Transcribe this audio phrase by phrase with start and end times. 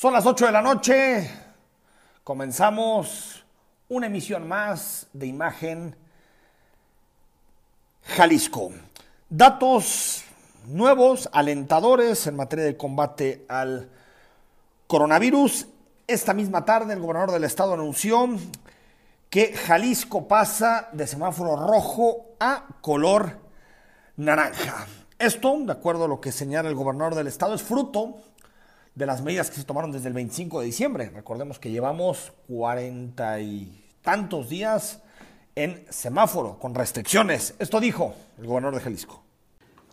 [0.00, 1.30] Son las 8 de la noche.
[2.24, 3.44] Comenzamos
[3.90, 5.94] una emisión más de imagen
[8.04, 8.72] Jalisco.
[9.28, 10.24] Datos
[10.68, 13.90] nuevos, alentadores en materia de combate al
[14.86, 15.66] coronavirus.
[16.06, 18.26] Esta misma tarde el gobernador del estado anunció
[19.28, 23.36] que Jalisco pasa de semáforo rojo a color
[24.16, 24.86] naranja.
[25.18, 28.29] Esto, de acuerdo a lo que señala el gobernador del estado, es fruto
[28.94, 31.10] de las medidas que se tomaron desde el 25 de diciembre.
[31.14, 35.02] Recordemos que llevamos cuarenta y tantos días
[35.54, 37.54] en semáforo, con restricciones.
[37.58, 39.22] Esto dijo el gobernador de Jalisco.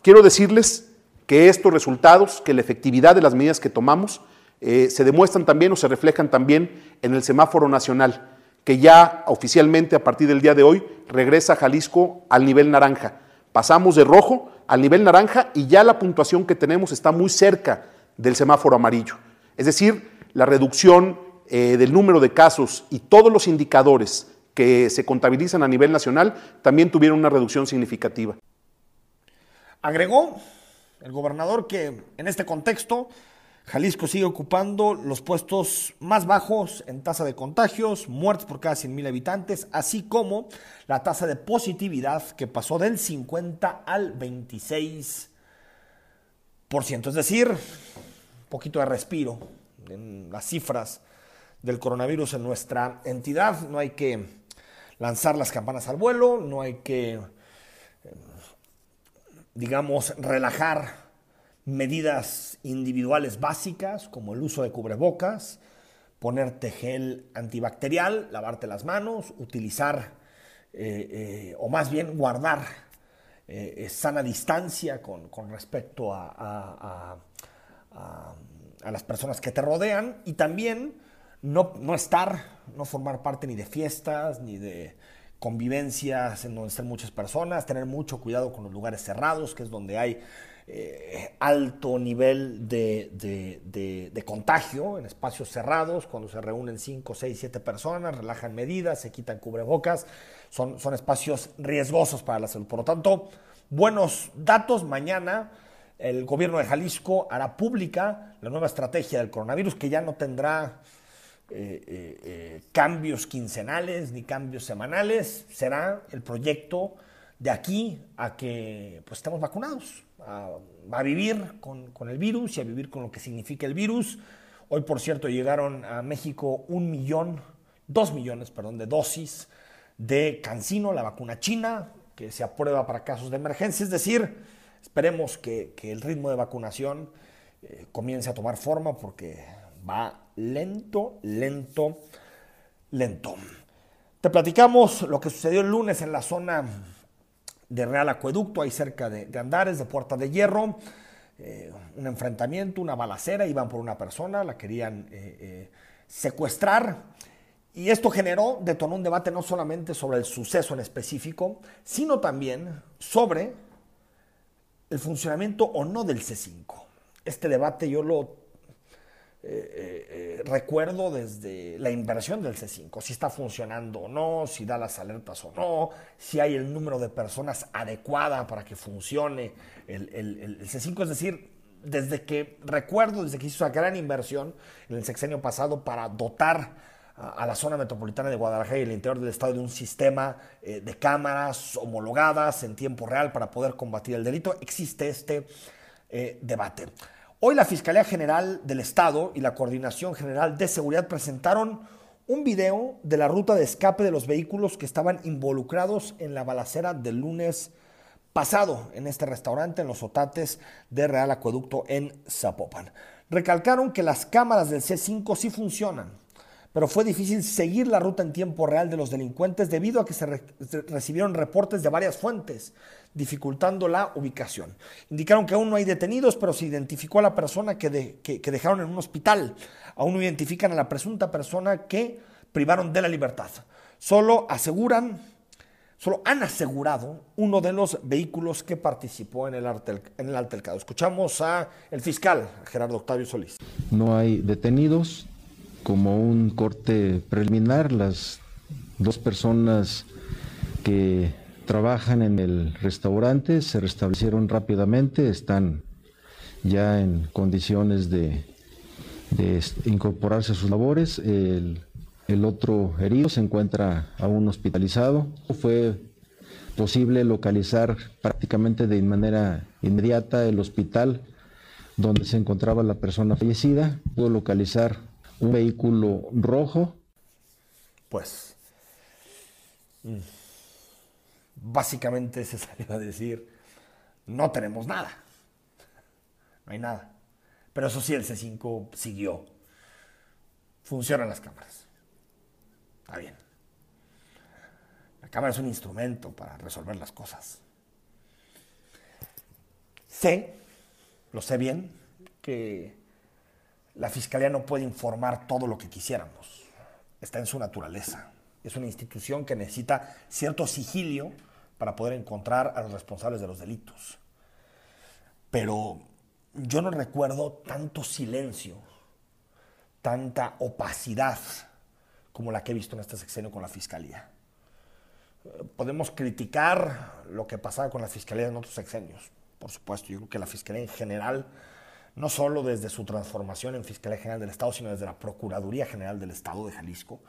[0.02, 0.90] Quiero decirles
[1.26, 4.20] que estos resultados, que la efectividad de las medidas que tomamos,
[4.60, 8.28] eh, se demuestran también o se reflejan también en el semáforo nacional,
[8.64, 13.20] que ya oficialmente a partir del día de hoy regresa Jalisco al nivel naranja.
[13.52, 17.86] Pasamos de rojo al nivel naranja y ya la puntuación que tenemos está muy cerca
[18.18, 19.16] del semáforo amarillo.
[19.56, 25.06] Es decir, la reducción eh, del número de casos y todos los indicadores que se
[25.06, 28.36] contabilizan a nivel nacional también tuvieron una reducción significativa.
[29.80, 30.36] Agregó
[31.00, 33.08] el gobernador que en este contexto
[33.68, 38.94] Jalisco sigue ocupando los puestos más bajos en tasa de contagios, muertes por cada 100
[38.94, 40.48] mil habitantes, así como
[40.86, 45.28] la tasa de positividad que pasó del 50 al 26%.
[47.08, 47.54] Es decir,
[48.48, 49.38] poquito de respiro
[49.88, 51.00] en las cifras
[51.62, 53.68] del coronavirus en nuestra entidad.
[53.68, 54.26] No hay que
[54.98, 57.20] lanzar las campanas al vuelo, no hay que, eh,
[59.54, 61.08] digamos, relajar
[61.64, 65.60] medidas individuales básicas como el uso de cubrebocas,
[66.18, 70.12] ponerte gel antibacterial, lavarte las manos, utilizar
[70.72, 72.88] eh, eh, o más bien guardar
[73.88, 77.16] sana distancia con, respecto a a,
[78.84, 80.94] las personas que te rodean y también
[81.42, 82.44] no, no estar,
[82.76, 84.96] no formar parte ni de fiestas, ni de
[85.38, 89.70] convivencias en donde estén muchas personas, tener mucho cuidado con los lugares cerrados, que es
[89.70, 90.20] donde hay
[90.66, 97.60] eh, alto nivel de, de, contagio en espacios cerrados, cuando se reúnen 5, 6, 7
[97.60, 100.06] personas, relajan medidas, se quitan cubrebocas,
[100.50, 102.66] son, son espacios riesgosos para la salud.
[102.66, 103.30] Por lo tanto,
[103.70, 105.52] buenos datos mañana
[105.98, 110.80] el gobierno de Jalisco hará pública la nueva estrategia del coronavirus que ya no tendrá
[111.50, 115.46] eh, eh, eh, cambios quincenales ni cambios semanales.
[115.50, 116.94] Será el proyecto
[117.38, 120.50] de aquí a que pues, estemos vacunados, a,
[121.02, 124.18] vivir con, con, el virus y a vivir con lo que significa el virus.
[124.68, 127.40] Hoy, por cierto, llegaron a México un millón,
[127.86, 129.48] dos millones, perdón, de dosis
[129.96, 133.84] de Cancino, la vacuna china, que se aprueba para casos de emergencia.
[133.84, 134.36] Es decir,
[134.82, 137.10] Esperemos que, el ritmo de vacunación
[137.62, 139.44] eh, comience a tomar forma porque
[139.88, 141.98] va lento, lento,
[142.90, 143.34] lento.
[144.20, 146.64] Te platicamos lo que sucedió el lunes en la zona
[147.68, 150.78] de Real Acueducto, ahí cerca de, Andares, de Puerta de Hierro.
[151.38, 155.70] Eh, un enfrentamiento, una balacera, iban por una persona, la querían eh,
[156.06, 157.04] secuestrar.
[157.74, 162.82] Y esto generó, detonó un debate no solamente sobre el suceso en específico, sino también
[162.98, 163.52] sobre
[164.90, 166.84] el funcionamiento o no del C5.
[167.24, 168.38] Este debate yo lo
[169.40, 174.64] eh, eh, eh, recuerdo desde la inversión del C5, si está funcionando o no, si
[174.64, 179.52] da las alertas o no, si hay el número de personas adecuada para que funcione
[179.86, 181.52] el, el C5, es decir,
[181.84, 184.54] desde que recuerdo, desde que hizo esa gran inversión
[184.88, 186.74] en el sexenio pasado para dotar
[187.20, 190.80] a la zona metropolitana de Guadalajara y el interior del estado de un sistema eh,
[190.80, 195.46] de cámaras homologadas en tiempo real para poder combatir el delito, existe este
[196.10, 196.86] eh, debate.
[197.40, 201.80] Hoy la Fiscalía General del Estado y la Coordinación General de Seguridad presentaron
[202.26, 206.44] un video de la ruta de escape de los vehículos que estaban involucrados en la
[206.44, 207.72] balacera del lunes
[208.32, 212.92] pasado en este restaurante en los Otates de Real Acueducto en Zapopan.
[213.30, 216.12] Recalcaron que las cámaras del C5 sí funcionan
[216.72, 220.12] pero fue difícil seguir la ruta en tiempo real de los delincuentes debido a que
[220.12, 220.26] se,
[220.88, 222.74] recibieron reportes de varias fuentes,
[223.14, 224.76] dificultando la ubicación.
[225.10, 227.90] Indicaron que aún no hay detenidos, pero se identificó a la persona que,
[228.42, 229.56] dejaron en un hospital.
[229.96, 232.20] Aún no identifican a la presunta persona que
[232.52, 233.50] privaron de la libertad.
[233.98, 235.20] Solo aseguran,
[235.96, 240.76] solo han asegurado uno de los vehículos que participó en el, en el altercado.
[240.76, 243.56] Escuchamos a el fiscal Gerardo Octavio Solís.
[243.90, 245.26] No hay detenidos,
[245.82, 248.40] como un corte preliminar, las
[248.98, 250.04] dos personas
[250.84, 251.32] que
[251.66, 255.82] trabajan en el restaurante se restablecieron rápidamente, están
[256.62, 258.44] ya en condiciones de,
[259.84, 261.18] incorporarse a sus labores.
[261.18, 261.80] El,
[262.26, 265.26] el otro herido se encuentra aún hospitalizado.
[265.60, 266.00] Fue
[266.76, 271.22] posible localizar prácticamente de manera inmediata el hospital
[271.96, 273.98] donde se encontraba la persona fallecida.
[274.14, 275.07] Pudo localizar
[275.40, 276.96] un vehículo rojo.
[278.08, 278.56] Pues
[280.02, 280.18] mm,
[281.56, 283.48] básicamente se salió a decir,
[284.26, 285.10] no tenemos nada.
[286.66, 287.12] No hay nada.
[287.72, 289.46] Pero eso sí, el C5 siguió.
[290.82, 291.84] Funcionan las cámaras.
[293.00, 293.34] Está bien.
[295.22, 297.58] La cámara es un instrumento para resolver las cosas.
[300.06, 300.54] Sé,
[301.32, 301.92] lo sé bien,
[302.40, 302.97] que
[303.98, 306.64] la Fiscalía no puede informar todo lo que quisiéramos.
[307.20, 308.30] Está en su naturaleza.
[308.62, 311.32] Es una institución que necesita cierto sigilio
[311.78, 314.18] para poder encontrar a los responsables de los delitos.
[315.50, 315.98] Pero
[316.54, 318.76] yo no recuerdo tanto silencio,
[320.00, 321.38] tanta opacidad
[322.32, 324.30] como la que he visto en este sexenio con la Fiscalía.
[325.76, 330.08] Podemos criticar lo que pasaba con la Fiscalía en otros sexenios, por supuesto.
[330.08, 331.46] Yo creo que la Fiscalía en general,
[332.18, 336.18] no solo desde su transformación en Fiscalía General del Estado, sino desde la Procuraduría General
[336.18, 337.20] del Estado de Jalisco,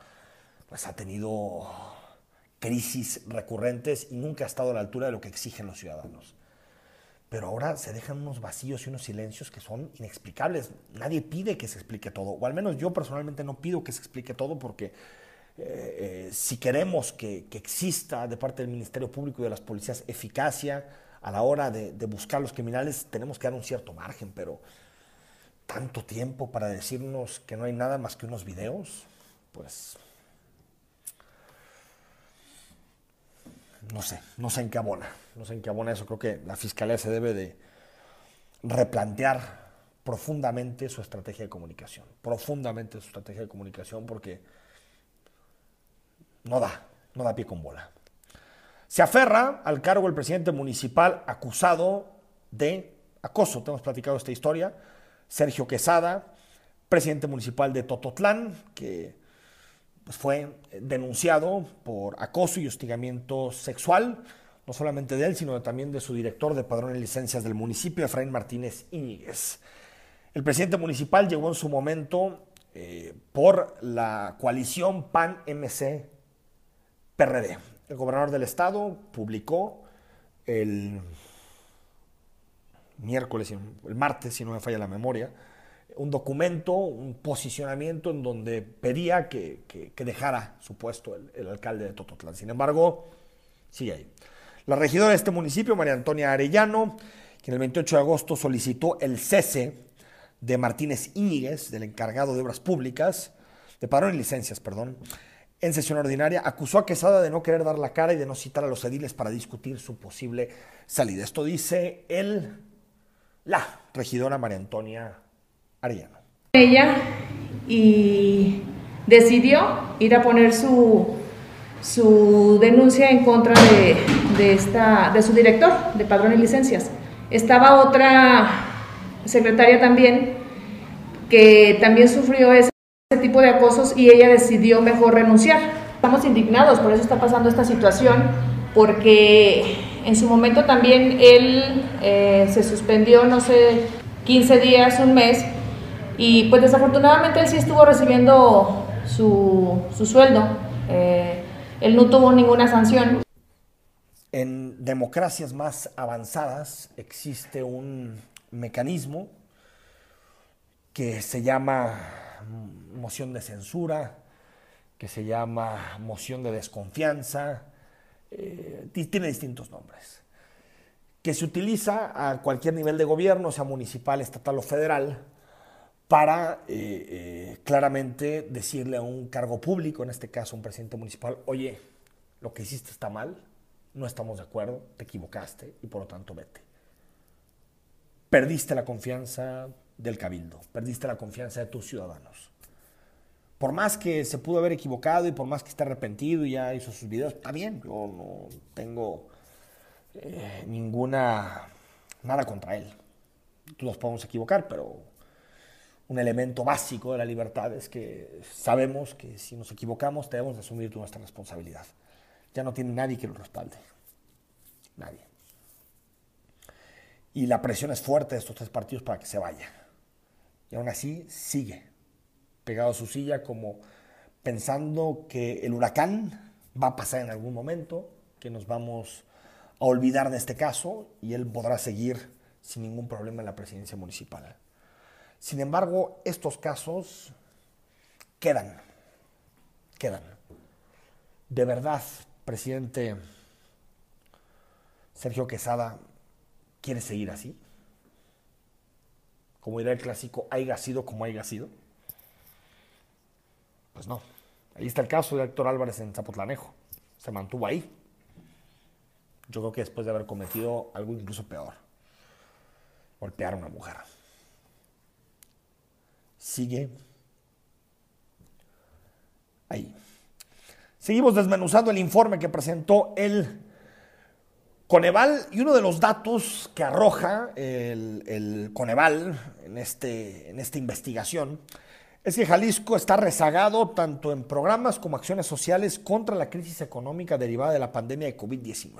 [0.68, 1.68] pues ha tenido
[2.58, 6.34] crisis recurrentes y nunca ha estado a la altura de lo que exigen los ciudadanos.
[7.28, 10.70] Pero ahora se dejan unos vacíos y unos silencios que son inexplicables.
[10.94, 14.00] Nadie pide que se explique todo, o al menos yo personalmente no pido que se
[14.00, 14.92] explique todo porque eh,
[15.58, 20.84] eh, si queremos que, exista de parte del Ministerio Público y de las policías eficacia
[21.22, 24.60] a la hora de, buscar a los criminales, tenemos que dar un cierto margen, pero
[25.66, 29.04] tanto tiempo para decirnos que no hay nada más que unos videos,
[29.52, 29.96] pues
[33.92, 36.06] no sé, no sé en qué abona, no sé en qué abona eso.
[36.06, 37.56] Creo que la Fiscalía se debe de
[38.62, 39.70] replantear
[40.04, 44.40] profundamente su estrategia de comunicación, profundamente su estrategia de comunicación porque
[46.44, 47.90] no da, no da pie con bola.
[48.90, 52.08] Se aferra al cargo el presidente municipal acusado
[52.50, 52.92] de
[53.22, 53.62] acoso.
[53.62, 54.74] Te hemos platicado esta historia.
[55.28, 56.34] Sergio Quesada,
[56.88, 59.14] presidente municipal de Tototlán, que
[60.02, 64.24] pues fue denunciado por acoso y hostigamiento sexual,
[64.66, 68.04] no solamente de él, sino también de su director de padrón y licencias del municipio,
[68.04, 69.60] Efraín Martínez Íñiguez.
[70.34, 72.44] El presidente municipal llegó en su momento
[72.74, 76.08] eh, por la coalición PAN-MC
[77.14, 77.56] PRD.
[77.90, 79.82] El gobernador del estado publicó
[80.46, 81.00] el
[82.98, 85.28] miércoles, el martes, si no me falla la memoria,
[85.96, 89.64] un documento, un posicionamiento en donde pedía que,
[89.96, 92.36] dejara su puesto el, alcalde de Tototlán.
[92.36, 93.10] Sin embargo,
[93.70, 94.06] sigue ahí.
[94.66, 96.96] La regidora de este municipio, María Antonia Arellano,
[97.42, 99.74] quien el 28 de agosto solicitó el cese
[100.40, 103.32] de Martínez Íñiguez, del encargado de obras públicas,
[103.80, 104.96] de padrón y licencias, perdón,
[105.60, 108.34] en sesión ordinaria, acusó a Quesada de no querer dar la cara y de no
[108.34, 110.48] citar a los ediles para discutir su posible
[110.86, 111.22] salida.
[111.22, 112.56] Esto dice el,
[113.44, 115.18] la regidora María Antonia
[115.80, 116.20] Ariana.
[116.52, 116.96] Ella
[117.68, 118.62] y
[119.06, 119.60] decidió
[119.98, 121.14] ir a poner su,
[121.82, 123.54] su denuncia en contra
[124.36, 126.90] de, esta, de su director de padrón y licencias.
[127.30, 128.50] Estaba otra
[129.24, 130.38] secretaria también
[131.28, 132.52] que también sufrió
[133.12, 135.60] ese, tipo de acosos y ella decidió mejor renunciar.
[135.96, 138.22] Estamos indignados, por eso está pasando esta situación,
[138.72, 143.88] porque en su momento también él eh, se suspendió, no sé,
[144.26, 145.44] 15 días, un mes,
[146.18, 150.44] y pues desafortunadamente él sí estuvo recibiendo su, sueldo.
[150.88, 151.42] Eh,
[151.80, 153.24] él no tuvo ninguna sanción.
[154.30, 158.20] En democracias más avanzadas existe un
[158.52, 159.26] mecanismo
[160.92, 164.18] que se llama moción de censura,
[164.98, 167.62] que se llama moción de desconfianza,
[168.30, 170.22] eh, tiene distintos nombres,
[171.22, 175.24] que se utiliza a cualquier nivel de gobierno, sea municipal, estatal o federal,
[176.06, 181.38] para eh, eh, claramente decirle a un cargo público, en este caso un presidente municipal,
[181.46, 181.80] oye,
[182.40, 183.36] lo que hiciste está mal,
[183.94, 186.60] no estamos de acuerdo, te equivocaste y por lo tanto vete.
[188.28, 189.68] Perdiste la confianza
[190.02, 192.50] del cabildo, perdiste la confianza de tus ciudadanos.
[193.58, 196.74] Por más que se pudo haber equivocado y por más que esté arrepentido y ya
[196.74, 199.28] hizo sus videos, está bien, yo no tengo
[200.14, 201.68] eh, ninguna,
[202.22, 202.90] nada contra él.
[203.76, 204.96] Todos podemos equivocar, pero
[206.08, 210.60] un elemento básico de la libertad es que sabemos que si nos equivocamos debemos de
[210.60, 211.84] asumir nuestra responsabilidad.
[212.54, 213.76] Ya no tiene nadie que lo respalde.
[214.96, 215.20] Nadie.
[217.34, 219.79] Y la presión es fuerte de estos tres partidos para que se vaya.
[220.70, 221.84] Y aún así sigue
[222.64, 223.80] pegado a su silla como
[224.42, 229.24] pensando que el huracán va a pasar en algún momento, que nos vamos
[229.80, 232.30] a olvidar de este caso y él podrá seguir
[232.62, 234.56] sin ningún problema en la presidencia municipal.
[235.38, 237.32] Sin embargo, estos casos
[238.38, 238.80] quedan,
[239.98, 240.22] quedan.
[241.48, 242.02] De verdad,
[242.44, 243.16] presidente
[245.14, 245.98] Sergio Quesada
[246.80, 247.58] quiere seguir así.
[249.60, 251.68] Como dirá el clásico, haya sido como haya sido.
[253.92, 254.20] Pues no.
[254.74, 256.72] Ahí está el caso de Héctor Álvarez en Zapotlanejo.
[257.18, 257.90] Se mantuvo ahí.
[259.48, 261.74] Yo creo que después de haber cometido algo incluso peor.
[263.18, 263.96] Golpear a una mujer.
[266.38, 266.88] Sigue
[269.68, 269.94] ahí.
[270.98, 273.60] Seguimos desmenuzando el informe que presentó el
[274.90, 281.60] Coneval y uno de los datos que arroja el, Coneval en, este, en esta investigación
[282.24, 287.38] es que Jalisco está rezagado tanto en programas como acciones sociales contra la crisis económica
[287.38, 288.90] derivada de la pandemia de COVID-19.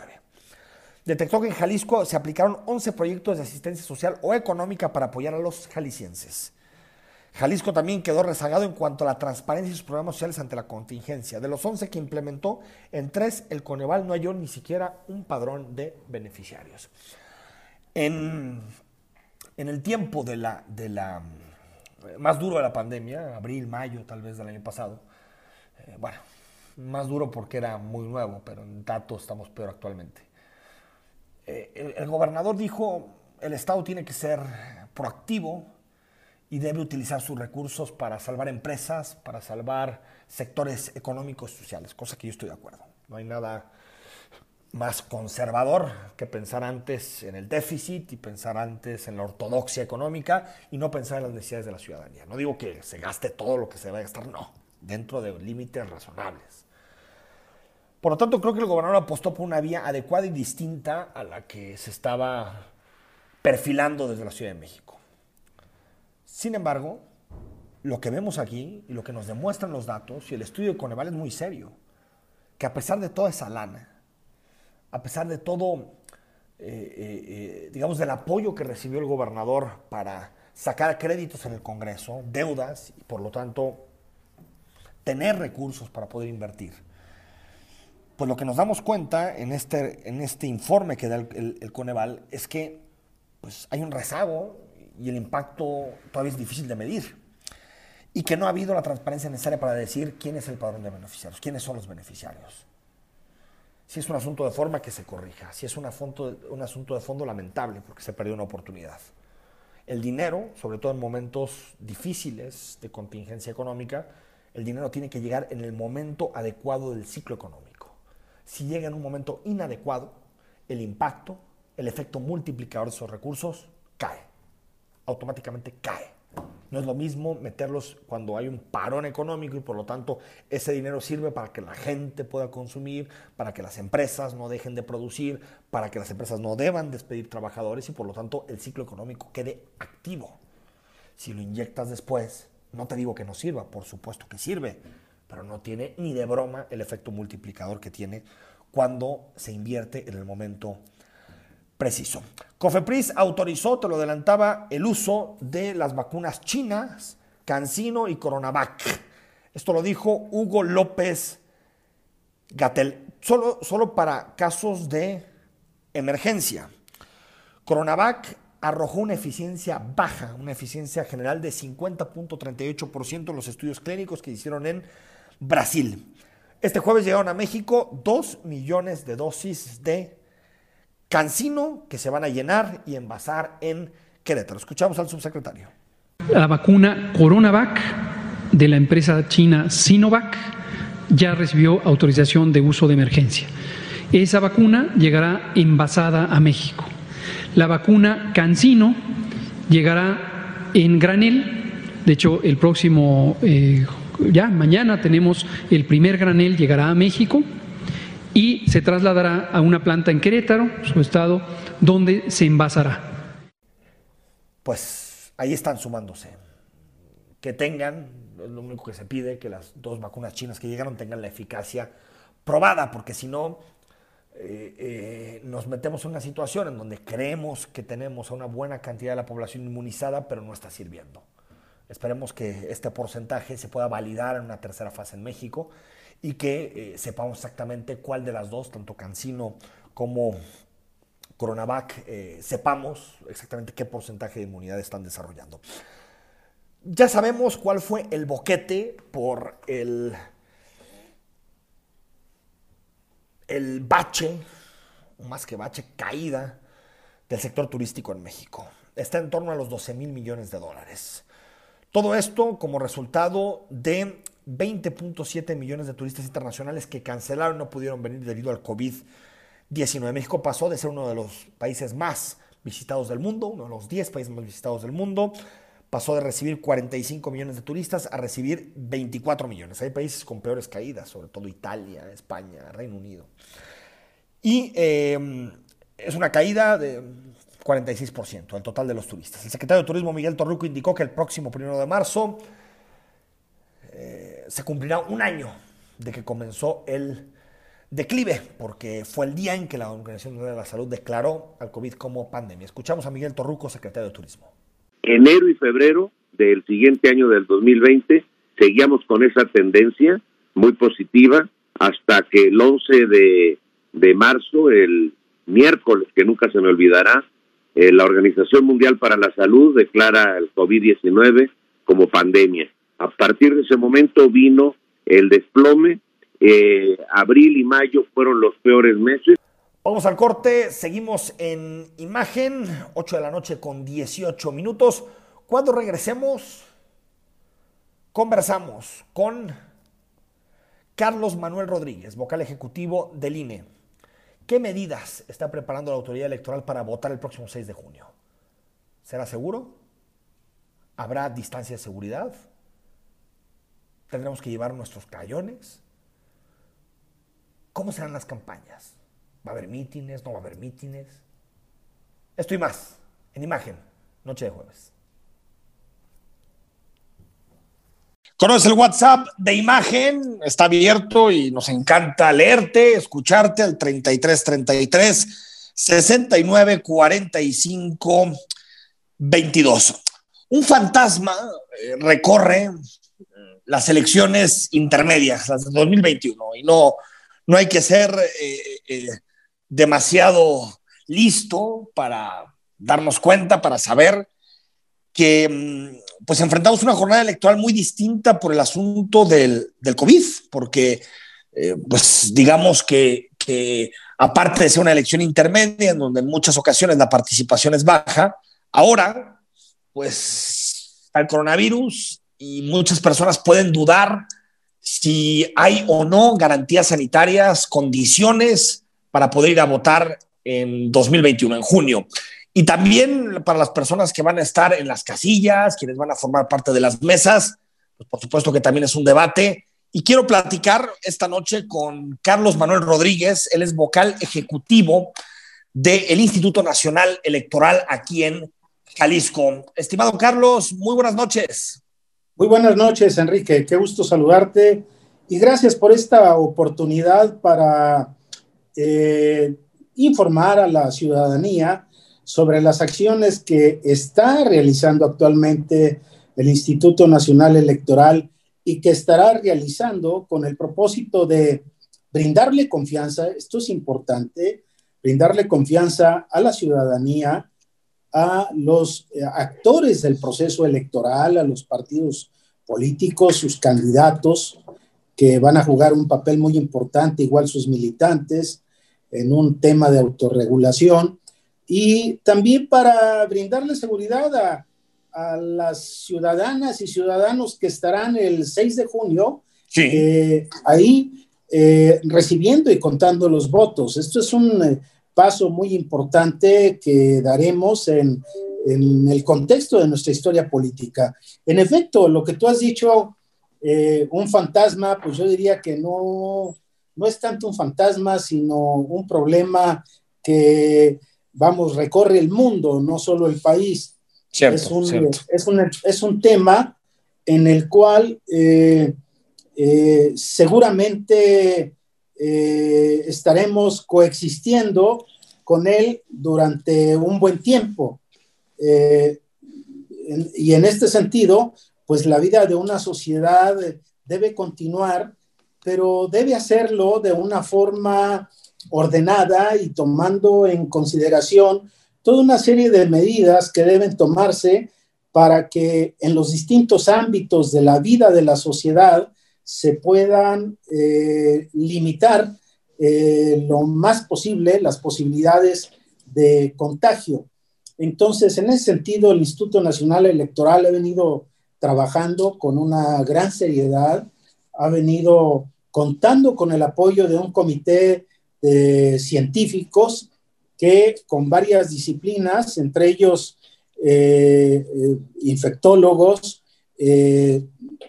[1.05, 5.35] Detectó que en Jalisco se aplicaron 11 proyectos de asistencia social o económica para apoyar
[5.35, 6.53] a los jaliscienses.
[7.35, 10.65] Jalisco también quedó rezagado en cuanto a la transparencia y sus programas sociales ante la
[10.65, 11.41] contingencia.
[11.41, 12.61] De los 11 que implementó,
[12.93, 16.91] en tres el Coneval no halló ni siquiera un padrón de beneficiarios.
[17.95, 18.61] En,
[19.57, 21.23] el tiempo de la,
[22.19, 25.01] más duro de la pandemia, abril, mayo tal vez del año pasado,
[25.87, 26.19] eh, bueno,
[26.77, 30.23] más duro porque era muy nuevo, pero en datos estamos peor actualmente.
[31.47, 33.09] Eh, el gobernador dijo,
[33.41, 34.41] el Estado tiene que ser
[34.95, 35.67] proactivo,
[36.51, 42.19] y debe utilizar sus recursos para salvar empresas, para salvar sectores económicos y sociales, cosa
[42.19, 42.85] que yo estoy de acuerdo.
[43.09, 43.71] No hay nada
[44.73, 50.55] más conservador que pensar antes en el déficit y pensar antes en la ortodoxia económica
[50.71, 52.27] y no pensar en las necesidades de la ciudadanía.
[52.27, 55.39] No digo que se gaste todo lo que se va a gastar, no, dentro de
[55.39, 56.67] límites razonables.
[58.01, 61.23] Por lo tanto, creo que el gobernador apostó por una vía adecuada y distinta a
[61.23, 62.67] la que se estaba
[63.43, 65.00] perfilando desde la Ciudad de México.
[66.41, 67.01] Sin embargo,
[67.83, 70.79] lo que vemos aquí y lo que nos demuestran los datos y el estudio de
[70.79, 71.71] Coneval es muy serio,
[72.57, 74.01] que a pesar de toda esa lana,
[74.91, 75.93] a pesar de todo,
[76.59, 77.25] eh, eh,
[77.67, 82.95] eh, digamos, del apoyo que recibió el gobernador para sacar créditos en el Congreso, deudas
[82.99, 83.89] y por lo tanto
[85.05, 86.73] tener recursos para poder invertir.
[88.17, 92.23] Pues lo que nos damos cuenta en este, en este informe que da el, Coneval
[92.31, 92.81] es que
[93.43, 94.70] pues, hay un rezago
[95.01, 97.17] y el impacto todavía es difícil de medir.
[98.13, 100.91] Y que no ha habido la transparencia necesaria para decir quién es el padrón de
[100.91, 102.67] beneficiarios, quiénes son los beneficiarios.
[103.87, 105.53] Si es un asunto de forma, que se corrija.
[105.53, 109.01] Si es un asunto, un asunto de fondo, lamentable, porque se perdió una oportunidad.
[109.87, 114.07] El dinero, sobre todo en momentos difíciles de contingencia económica,
[114.55, 117.95] el dinero tiene que llegar en el momento adecuado del ciclo económico.
[118.45, 120.13] Si llega en un momento inadecuado,
[120.69, 121.39] el impacto,
[121.77, 124.30] el efecto multiplicador de esos recursos cae
[125.07, 126.21] automáticamente cae.
[126.71, 130.73] No es lo mismo meterlos cuando hay un parón económico y por lo tanto ese
[130.73, 134.85] dinero sirve para que la gente pueda consumir, para que las empresas no dejen de
[134.85, 135.41] producir,
[135.71, 139.31] para que las empresas no deban despedir trabajadores y por lo tanto el ciclo económico
[139.33, 140.39] quede activo.
[141.17, 144.79] Si lo inyectas después, no te digo que no sirva, por supuesto que sirve,
[145.27, 148.23] pero no tiene ni de broma el efecto multiplicador que tiene
[148.71, 150.79] cuando se invierte en el momento
[151.81, 152.23] preciso.
[152.59, 158.83] Cofepris autorizó, te lo adelantaba, el uso de las vacunas chinas, Cancino y Coronavac.
[159.55, 161.41] Esto lo dijo Hugo López
[162.51, 165.25] Gatel, solo, solo para casos de
[165.95, 166.69] emergencia.
[167.65, 174.33] Coronavac arrojó una eficiencia baja, una eficiencia general de 50.38% en los estudios clínicos que
[174.33, 174.83] hicieron en
[175.39, 176.15] Brasil.
[176.61, 180.20] Este jueves llegaron a México 2 millones de dosis de
[181.11, 183.91] Cancino que se van a llenar y envasar en
[184.23, 184.59] Querétaro.
[184.59, 185.67] Escuchamos al subsecretario.
[186.31, 187.81] La vacuna Coronavac
[188.53, 190.37] de la empresa china Sinovac
[191.09, 193.49] ya recibió autorización de uso de emergencia.
[194.13, 196.85] Esa vacuna llegará envasada a México.
[197.57, 198.95] La vacuna Cancino
[199.69, 201.73] llegará en granel.
[202.07, 203.85] De hecho, el próximo, eh,
[204.31, 207.43] ya mañana tenemos el primer granel, llegará a México
[208.35, 211.43] y se trasladará a una planta en Querétaro, su estado,
[211.81, 213.01] donde se envasará.
[214.63, 216.31] Pues ahí están sumándose.
[217.41, 218.09] Que tengan,
[218.43, 221.29] es lo único que se pide, que las dos vacunas chinas que llegaron tengan la
[221.29, 221.91] eficacia
[222.45, 223.61] probada, porque si no,
[224.35, 228.81] eh, eh, nos metemos en una situación en donde creemos que tenemos a una buena
[228.81, 231.23] cantidad de la población inmunizada, pero no está sirviendo.
[231.89, 235.71] Esperemos que este porcentaje se pueda validar en una tercera fase en México
[236.23, 239.57] y que eh, sepamos exactamente cuál de las dos, tanto Cancino
[239.95, 240.37] como
[241.37, 245.61] Coronavac, eh, sepamos exactamente qué porcentaje de inmunidad están desarrollando.
[246.85, 250.15] Ya sabemos cuál fue el boquete por el,
[253.49, 254.39] el bache,
[255.29, 256.59] más que bache, caída
[257.29, 258.67] del sector turístico en México.
[258.97, 261.25] Está en torno a los 12 mil millones de dólares.
[261.91, 264.23] Todo esto como resultado de
[264.57, 270.13] 20.7 millones de turistas internacionales que cancelaron, no pudieron venir debido al COVID-19.
[270.13, 273.89] México pasó de ser uno de los países más visitados del mundo, uno de los
[273.89, 275.33] 10 países más visitados del mundo,
[275.89, 279.81] pasó de recibir 45 millones de turistas a recibir 24 millones.
[279.83, 283.27] Hay países con peores caídas, sobre todo Italia, España, Reino Unido.
[284.43, 285.51] Y eh,
[285.99, 287.03] es una caída de
[287.65, 289.45] 46% el total de los turistas.
[289.45, 292.39] El secretario de Turismo Miguel Torruco indicó que el próximo primero de marzo
[293.93, 295.47] eh, se cumplirá un año
[295.99, 297.29] de que comenzó el
[297.91, 301.71] declive, porque fue el día en que la Organización Mundial de la Salud declaró al
[301.71, 302.65] COVID como pandemia.
[302.65, 304.53] Escuchamos a Miguel Torruco, secretario de Turismo.
[305.03, 308.25] Enero y febrero del siguiente año del 2020
[308.59, 310.21] seguíamos con esa tendencia
[310.55, 313.59] muy positiva hasta que el 11 de,
[313.93, 315.15] de marzo, el
[315.47, 317.25] miércoles, que nunca se me olvidará,
[317.75, 321.51] eh, la Organización Mundial para la Salud declara el COVID-19
[321.85, 322.69] como pandemia.
[323.01, 324.77] A partir de ese momento vino
[325.07, 326.01] el desplome.
[326.39, 329.39] Eh, abril y mayo fueron los peores meses.
[329.83, 335.05] Vamos al corte, seguimos en imagen, 8 de la noche con 18 minutos.
[335.47, 336.67] Cuando regresemos,
[338.13, 339.51] conversamos con
[340.95, 343.65] Carlos Manuel Rodríguez, vocal ejecutivo del INE.
[344.47, 348.05] ¿Qué medidas está preparando la autoridad electoral para votar el próximo 6 de junio?
[349.05, 349.75] ¿Será seguro?
[350.99, 352.35] ¿Habrá distancia de seguridad?
[354.11, 355.81] ¿Tendremos que llevar nuestros cayones?
[357.73, 358.95] ¿Cómo serán las campañas?
[359.47, 360.25] ¿Va a haber mítines?
[360.25, 361.07] ¿No va a haber mítines?
[362.37, 362.97] Esto y más,
[363.35, 363.77] en imagen,
[364.25, 364.93] noche de jueves.
[368.37, 376.83] Conoces el WhatsApp de imagen, está abierto y nos encanta leerte, escucharte al 3333 69
[376.83, 378.33] 45
[379.19, 380.03] 22.
[380.49, 381.35] Un fantasma
[381.83, 382.71] eh, recorre
[383.71, 386.95] las elecciones intermedias, las de 2021, y no,
[387.47, 389.09] no hay que ser eh, eh,
[389.69, 394.29] demasiado listo para darnos cuenta, para saber
[395.13, 400.23] que mm, pues enfrentamos una jornada electoral muy distinta por el asunto del, del COVID,
[400.51, 401.01] porque
[401.53, 406.59] eh, pues digamos que, que, aparte de ser una elección intermedia en donde en muchas
[406.59, 408.35] ocasiones la participación es baja,
[408.73, 409.41] ahora
[409.93, 414.27] pues está el coronavirus y muchas personas pueden dudar
[414.81, 421.63] si hay o no garantías sanitarias, condiciones para poder ir a votar en 2021, en
[421.63, 422.07] junio.
[422.55, 426.17] Y también para las personas que van a estar en las casillas, quienes van a
[426.17, 427.57] formar parte de las mesas,
[427.99, 429.67] pues por supuesto que también es un debate.
[429.93, 435.13] Y quiero platicar esta noche con Carlos Manuel Rodríguez, él es vocal ejecutivo
[435.75, 438.51] del Instituto Nacional Electoral aquí en
[438.97, 439.67] Jalisco.
[439.77, 441.83] Estimado Carlos, muy buenas noches.
[442.41, 443.67] Muy buenas noches, Enrique.
[443.67, 444.83] Qué gusto saludarte
[445.29, 448.17] y gracias por esta oportunidad para
[448.75, 449.57] eh,
[449.97, 451.87] informar a la ciudadanía
[452.25, 456.01] sobre las acciones que está realizando actualmente
[456.35, 458.31] el Instituto Nacional Electoral
[458.65, 461.63] y que estará realizando con el propósito de
[462.11, 464.65] brindarle confianza, esto es importante,
[465.03, 467.50] brindarle confianza a la ciudadanía,
[468.13, 472.31] a los eh, actores del proceso electoral, a los partidos
[472.67, 474.61] políticos, sus candidatos,
[475.17, 478.63] que van a jugar un papel muy importante, igual sus militantes,
[479.11, 481.19] en un tema de autorregulación
[481.67, 484.67] y también para brindarle seguridad a,
[485.41, 489.43] las ciudadanas y ciudadanos que estarán el 6 de junio
[489.77, 493.97] eh, ahí eh, recibiendo y contando los votos.
[493.97, 494.81] Esto es un
[495.21, 498.25] paso muy importante que daremos en,
[498.65, 501.15] en, el contexto de nuestra historia política.
[501.45, 503.19] En efecto, lo que tú has dicho,
[504.11, 506.57] un fantasma, pues yo diría que no,
[506.97, 509.85] no es tanto un fantasma, sino un problema
[510.23, 510.99] que
[511.35, 513.99] vamos, recorre el mundo, no solo el país.
[514.33, 515.11] es, un,
[515.83, 516.79] Es, un, tema
[517.27, 518.95] en el cual eh,
[519.55, 521.75] eh, seguramente
[522.23, 525.07] eh, estaremos coexistiendo
[525.43, 528.01] con él durante un buen tiempo.
[530.37, 531.55] y en este sentido,
[531.87, 533.57] pues la vida de una sociedad
[534.05, 535.15] debe continuar,
[535.65, 538.29] pero debe hacerlo de una forma
[538.69, 541.71] ordenada y tomando en consideración
[542.03, 544.71] toda una serie de medidas que deben tomarse
[545.13, 549.13] para que en los distintos ámbitos de la vida de la sociedad
[549.51, 552.37] se puedan eh, limitar
[552.79, 555.71] eh, lo más posible las posibilidades
[556.07, 557.27] de contagio.
[557.77, 561.27] Entonces, en ese sentido, el Instituto Nacional Electoral ha venido
[561.59, 564.07] trabajando con una gran seriedad,
[564.53, 568.07] ha venido contando con el apoyo de un comité
[568.41, 570.11] de científicos
[570.57, 573.37] que con varias disciplinas, entre ellos
[573.83, 574.65] eh,
[575.23, 576.45] infectólogos,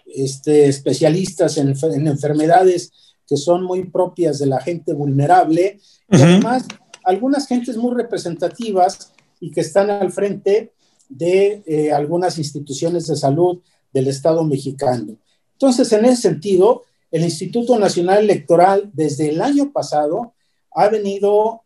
[0.06, 1.74] este, especialistas en,
[2.06, 2.92] enfermedades
[3.26, 6.66] que son muy propias de la gente vulnerable, y además
[7.04, 10.72] algunas gentes muy representativas y que están al frente
[11.08, 13.60] de algunas instituciones de salud
[13.92, 15.16] del Estado mexicano.
[15.52, 20.34] Entonces, en ese sentido, el Instituto Nacional Electoral desde el año pasado
[20.74, 21.62] ha venido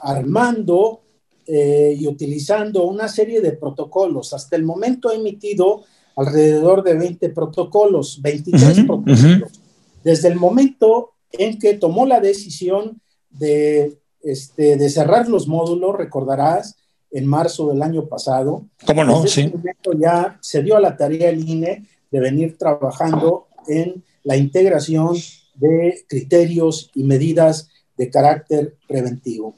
[0.00, 1.02] armando
[1.48, 4.32] eh, y utilizando una serie de protocolos.
[4.32, 5.84] Hasta el momento ha emitido
[6.16, 9.60] alrededor de 20 protocolos, 23 protocolos.
[10.02, 13.00] Desde el momento en que tomó la decisión
[13.30, 16.76] de, este, de cerrar los módulos, recordarás,
[17.12, 18.66] en marzo del año pasado.
[18.84, 19.22] ¿Cómo no?
[19.22, 19.48] Desde sí.
[19.48, 25.16] momento ya se dio a la tarea el INE de venir trabajando en la integración
[25.54, 29.54] de criterios y medidas de carácter preventivo.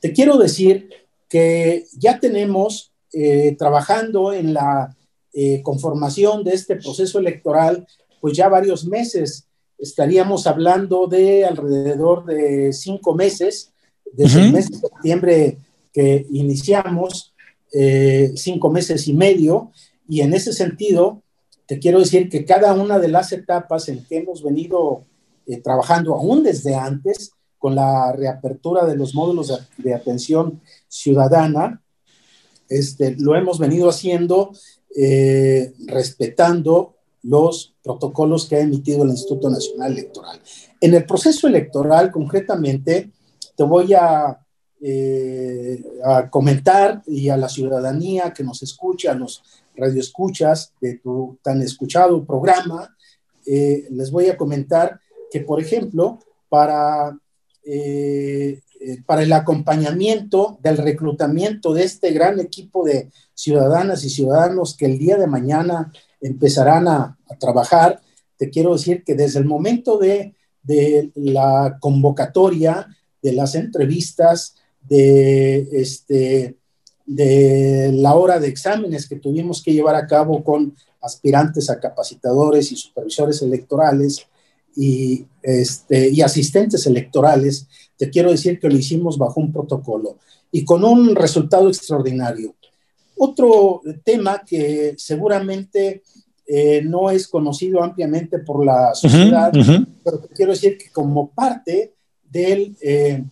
[0.00, 0.90] Te quiero decir
[1.28, 4.94] que ya tenemos eh, trabajando en la
[5.32, 7.86] eh, conformación de este proceso electoral,
[8.20, 9.46] pues ya varios meses.
[9.78, 13.72] Estaríamos hablando de alrededor de cinco meses,
[14.12, 15.58] desde el mes de septiembre
[15.92, 17.34] que iniciamos,
[17.72, 19.70] eh, cinco meses y medio,
[20.08, 21.22] y en ese sentido,
[21.66, 25.04] te quiero decir que cada una de las etapas en que hemos venido
[25.62, 31.82] trabajando aún desde antes, con la reapertura de los módulos de, atención ciudadana.
[32.68, 34.52] Este, lo hemos venido haciendo
[34.96, 40.40] eh, respetando los protocolos que ha emitido el Instituto Nacional Electoral.
[40.80, 43.10] En el proceso electoral, concretamente,
[43.56, 44.38] te voy a,
[44.80, 45.82] eh,
[46.30, 49.42] comentar y a la ciudadanía que nos escucha, a los
[49.74, 52.96] radioescuchas de tu tan escuchado programa,
[53.44, 57.18] eh, les voy a comentar que, por ejemplo, para
[57.70, 64.74] eh, eh, para el acompañamiento del reclutamiento de este gran equipo de ciudadanas y ciudadanos
[64.74, 68.00] que el día de mañana empezarán a, trabajar.
[68.38, 70.34] Te quiero decir que desde el momento de,
[71.14, 72.86] la convocatoria,
[73.20, 74.54] de las entrevistas,
[74.88, 76.56] este,
[77.04, 82.72] de la hora de exámenes que tuvimos que llevar a cabo con aspirantes a capacitadores
[82.72, 84.26] y supervisores electorales,
[84.80, 90.18] y, este, y asistentes electorales, te quiero decir que lo hicimos bajo un protocolo
[90.52, 92.54] y con un resultado extraordinario.
[93.16, 96.02] Otro tema que seguramente
[96.46, 99.50] eh, no es conocido ampliamente por la sociedad,
[100.04, 101.94] pero te quiero decir que como parte
[102.30, 103.24] del, eh,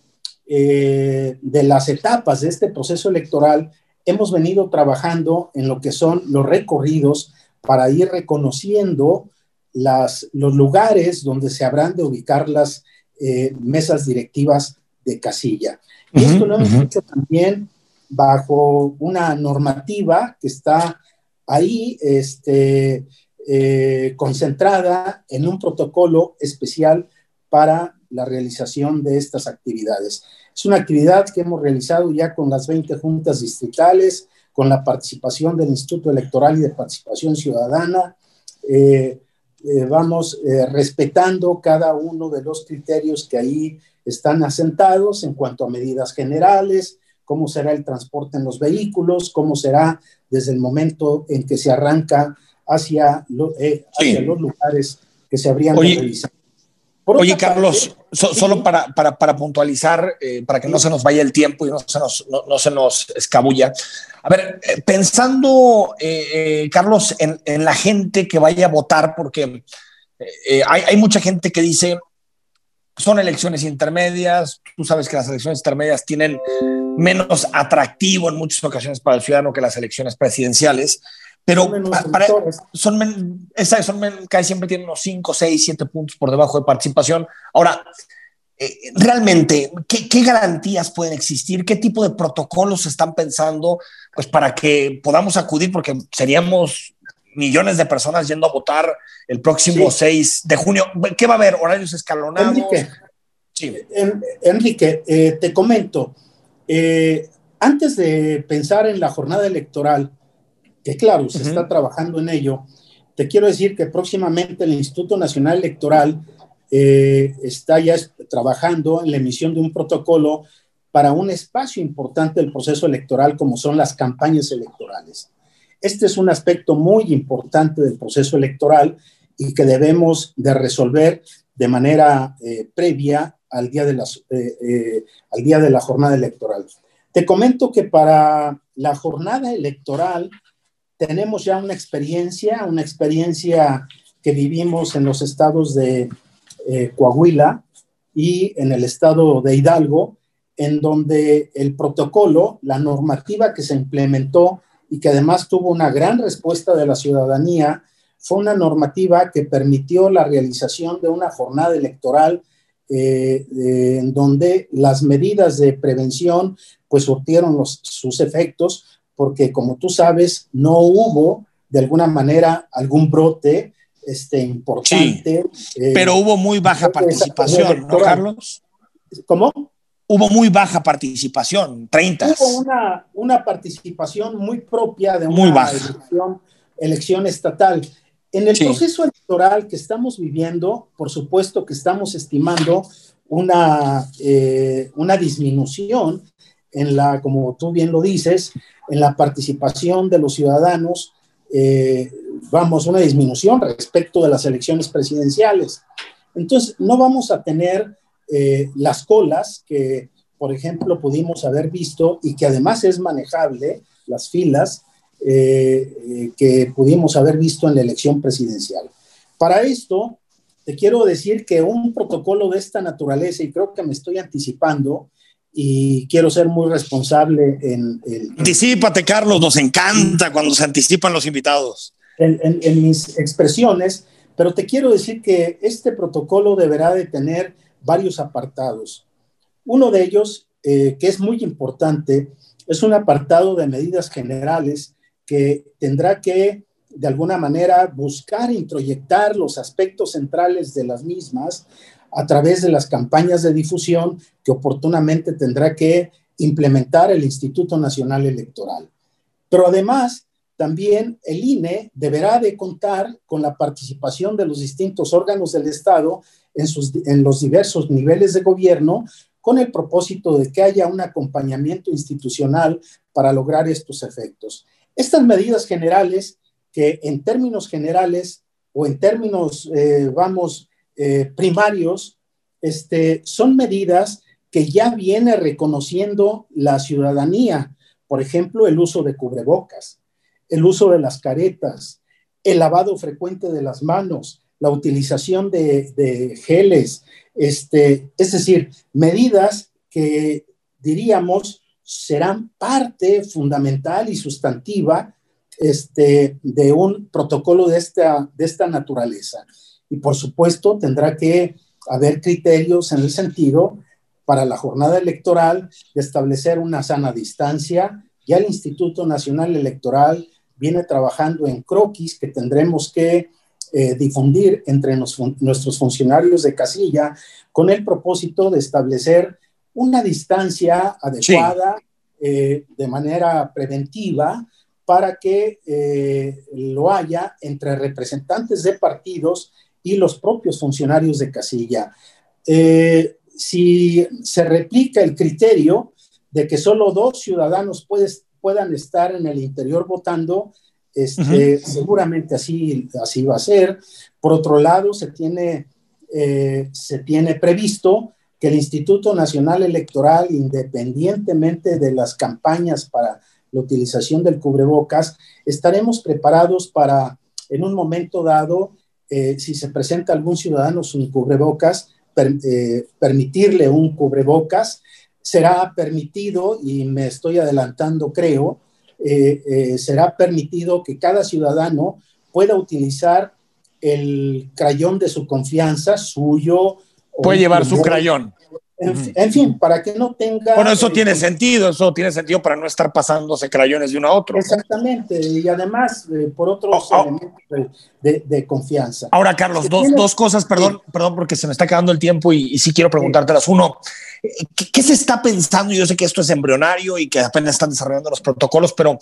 [0.47, 3.71] eh, de las etapas de este proceso electoral,
[4.05, 9.29] hemos venido trabajando en lo que son los recorridos para ir reconociendo
[9.77, 12.83] las, los lugares donde se habrán de ubicar las
[13.19, 15.79] eh, mesas directivas de casilla.
[16.11, 17.69] Y esto lo hemos hecho también
[18.09, 20.99] bajo una normativa que está
[21.45, 23.05] ahí este,
[23.47, 27.07] eh, concentrada en un protocolo especial
[27.47, 30.23] para la realización de estas actividades.
[30.55, 35.55] Es una actividad que hemos realizado ya con las 20 juntas distritales, con la participación
[35.55, 38.15] del Instituto Electoral y de Participación Ciudadana,
[38.67, 39.21] eh,
[39.63, 45.65] eh, vamos eh, respetando cada uno de los criterios que ahí están asentados en cuanto
[45.65, 51.25] a medidas generales, cómo será el transporte en los vehículos, cómo será desde el momento
[51.27, 53.25] en que se arranca hacia,
[53.59, 53.85] eh,
[54.25, 56.31] los lugares que se habrían de realizar.
[57.09, 61.31] Oye, Carlos, solo para, para, para puntualizar, eh, para que no se nos vaya el
[61.31, 63.71] tiempo y no se nos, no, se nos escabulla.
[64.23, 69.63] A ver, eh, pensando, eh, Carlos, en, en, la gente que vaya a votar, porque
[70.67, 71.97] hay, hay, mucha gente que dice,
[72.97, 76.37] son elecciones intermedias, tú sabes que las elecciones intermedias tienen
[76.97, 80.99] menos atractivo en muchas ocasiones para el ciudadano que las elecciones presidenciales.
[81.47, 81.71] Pero
[82.11, 82.27] para,
[82.73, 87.25] son, esa, son casi siempre tienen unos 5, 6, 7 puntos por debajo de participación.
[87.53, 87.85] Ahora,
[88.57, 91.63] eh, realmente, ¿qué, ¿qué, garantías pueden existir?
[91.63, 93.79] ¿Qué tipo de protocolos están pensando
[94.13, 96.95] pues para que podamos acudir, porque seríamos
[97.35, 100.85] millones de personas yendo a votar el próximo 6 de junio.
[101.15, 101.55] ¿Qué va a haber?
[101.55, 102.49] ¿Horarios escalonados?
[102.49, 102.89] Enrique,
[103.53, 103.77] sí.
[104.41, 106.15] Enrique eh, te comento,
[106.67, 107.29] eh,
[107.59, 110.11] antes de pensar en la jornada electoral,
[110.87, 112.63] que claro, se está trabajando en ello,
[113.13, 116.21] te quiero decir que próximamente el Instituto Nacional Electoral
[116.71, 117.97] eh, está ya
[118.29, 120.43] trabajando en la emisión de un protocolo
[120.93, 125.29] para un espacio importante del proceso electoral como son las campañas electorales.
[125.81, 128.95] Este es un aspecto muy importante del proceso electoral
[129.37, 131.21] y que debemos de resolver
[131.53, 136.15] de manera eh, previa al día, de las, eh, eh, al día de la jornada
[136.15, 136.65] electoral.
[137.11, 140.29] Te comento que para la jornada electoral
[140.97, 143.87] tenemos ya una experiencia, una experiencia
[144.21, 146.09] que vivimos en los estados de
[146.95, 147.63] Coahuila
[148.13, 150.17] y en el estado de Hidalgo,
[150.57, 156.17] en donde el protocolo, la normativa que se implementó y que además tuvo una gran
[156.17, 157.83] respuesta de la ciudadanía,
[158.17, 162.41] fue una normativa que permitió la realización de una jornada electoral
[162.89, 163.45] eh,
[163.99, 166.57] en donde las medidas de prevención
[166.87, 173.73] pues surtieron sus efectos, porque como tú sabes, no hubo de alguna manera algún brote
[174.05, 175.43] este, importante.
[175.51, 178.63] Sí, pero hubo muy baja participación, ¿no, Carlos?
[179.25, 179.51] ¿Cómo?
[180.07, 182.35] hubo muy baja participación, 30.
[182.39, 185.67] Hubo una, una participación muy propia de una
[186.79, 187.81] Elección, estatal.
[188.31, 192.83] En el proceso electoral que estamos viviendo, por supuesto que estamos estimando
[193.27, 196.21] una, eh, una disminución
[196.79, 198.51] en la, como tú bien lo dices,
[198.89, 201.13] en la participación de los ciudadanos,
[201.53, 202.11] eh,
[202.51, 205.81] vamos, una disminución respecto de las elecciones presidenciales.
[206.35, 207.97] Entonces, no vamos a tener
[208.31, 214.29] eh, las colas que, por ejemplo, pudimos haber visto y que además es manejable, las
[214.29, 214.83] filas
[215.19, 218.89] eh, eh, que pudimos haber visto en la elección presidencial.
[219.37, 220.17] Para esto,
[220.63, 225.09] te quiero decir que un protocolo de esta naturaleza, y creo que me estoy anticipando,
[225.59, 227.99] y quiero ser muy responsable en...
[228.05, 231.95] El, Anticípate, Carlos, nos encanta cuando se anticipan los invitados.
[232.19, 239.07] en, mis expresiones, pero te quiero decir que este protocolo deberá de tener varios apartados.
[239.65, 242.29] Uno de ellos, eh, que es muy importante,
[242.67, 244.93] es un apartado de medidas generales
[245.25, 251.65] que tendrá que, de alguna manera, buscar introyectar los aspectos centrales de las mismas
[252.17, 258.25] a través de las campañas de difusión que oportunamente tendrá que implementar el Instituto Nacional
[258.25, 258.89] Electoral.
[259.47, 260.25] Pero además,
[260.55, 266.23] también el INE deberá de contar con la participación de los distintos órganos del Estado
[266.55, 269.05] en, sus, en los diversos niveles de gobierno
[269.39, 272.81] con el propósito de que haya un acompañamiento institucional
[273.13, 274.65] para lograr estos efectos.
[274.95, 276.39] Estas medidas generales,
[276.71, 278.41] que en términos generales
[278.73, 282.17] o en términos, eh, vamos, eh, primarios,
[282.61, 287.75] este, son medidas que ya viene reconociendo la ciudadanía.
[288.07, 289.99] Por ejemplo, el uso de cubrebocas,
[290.49, 292.01] el uso de las caretas,
[292.43, 297.03] el lavado frecuente de las manos, la utilización de, geles,
[297.35, 300.45] este, es decir, medidas que
[300.79, 305.15] diríamos serán parte fundamental y sustantiva
[305.57, 309.45] este, de un protocolo de esta, de esta naturaleza.
[309.89, 311.55] Y por supuesto tendrá que
[311.89, 313.77] haber criterios en el sentido
[314.25, 318.03] para la jornada electoral de establecer una sana distancia.
[318.25, 323.29] Ya el Instituto Nacional Electoral viene trabajando en croquis que tendremos que
[323.73, 327.15] eh, difundir entre nuestros funcionarios de casilla
[327.51, 329.39] con el propósito de establecer
[329.73, 331.75] una distancia adecuada
[332.19, 334.45] eh, de manera preventiva
[334.85, 339.51] para que eh, lo haya entre representantes de partidos
[339.93, 341.91] y los propios funcionarios de casilla.
[343.35, 345.93] si se replica el criterio
[346.31, 347.87] de que solo dos ciudadanos
[348.41, 350.53] puedan estar en el interior votando,
[350.97, 353.77] este, Seguramente así, así va a ser.
[354.19, 355.67] Por otro lado, se tiene,
[356.11, 363.21] eh, se tiene previsto que el Instituto Nacional Electoral, independientemente de las campañas para
[363.51, 367.19] la utilización del cubrebocas, estaremos preparados para,
[367.49, 368.71] en un momento dado,
[369.09, 374.81] eh, si se presenta algún ciudadano sin cubrebocas, eh, permitirle un cubrebocas.
[375.21, 378.59] Será permitido, y me estoy adelantando, creo,
[379.03, 383.33] eh, eh, será permitido que cada ciudadano pueda utilizar
[383.81, 386.77] el crayón de su confianza, suyo.
[387.21, 388.33] Puede llevar su crayón.
[388.79, 390.53] En, fin, para que no tenga...
[390.53, 394.13] Bueno, eso tiene sentido, eso tiene sentido para no estar pasándose crayones de uno a
[394.13, 394.37] otro.
[394.37, 397.01] Exactamente, y además eh, por otros oh, oh.
[397.01, 399.07] elementos de, confianza.
[399.11, 402.59] Ahora, Carlos, dos, dos, cosas, perdón, perdón, porque se me está quedando el tiempo y,
[402.59, 403.47] sí quiero preguntártelas.
[403.47, 403.79] Uno,
[404.55, 405.73] ¿qué, se está pensando?
[405.73, 408.99] Yo sé que esto es embrionario y que apenas están desarrollando los protocolos, pero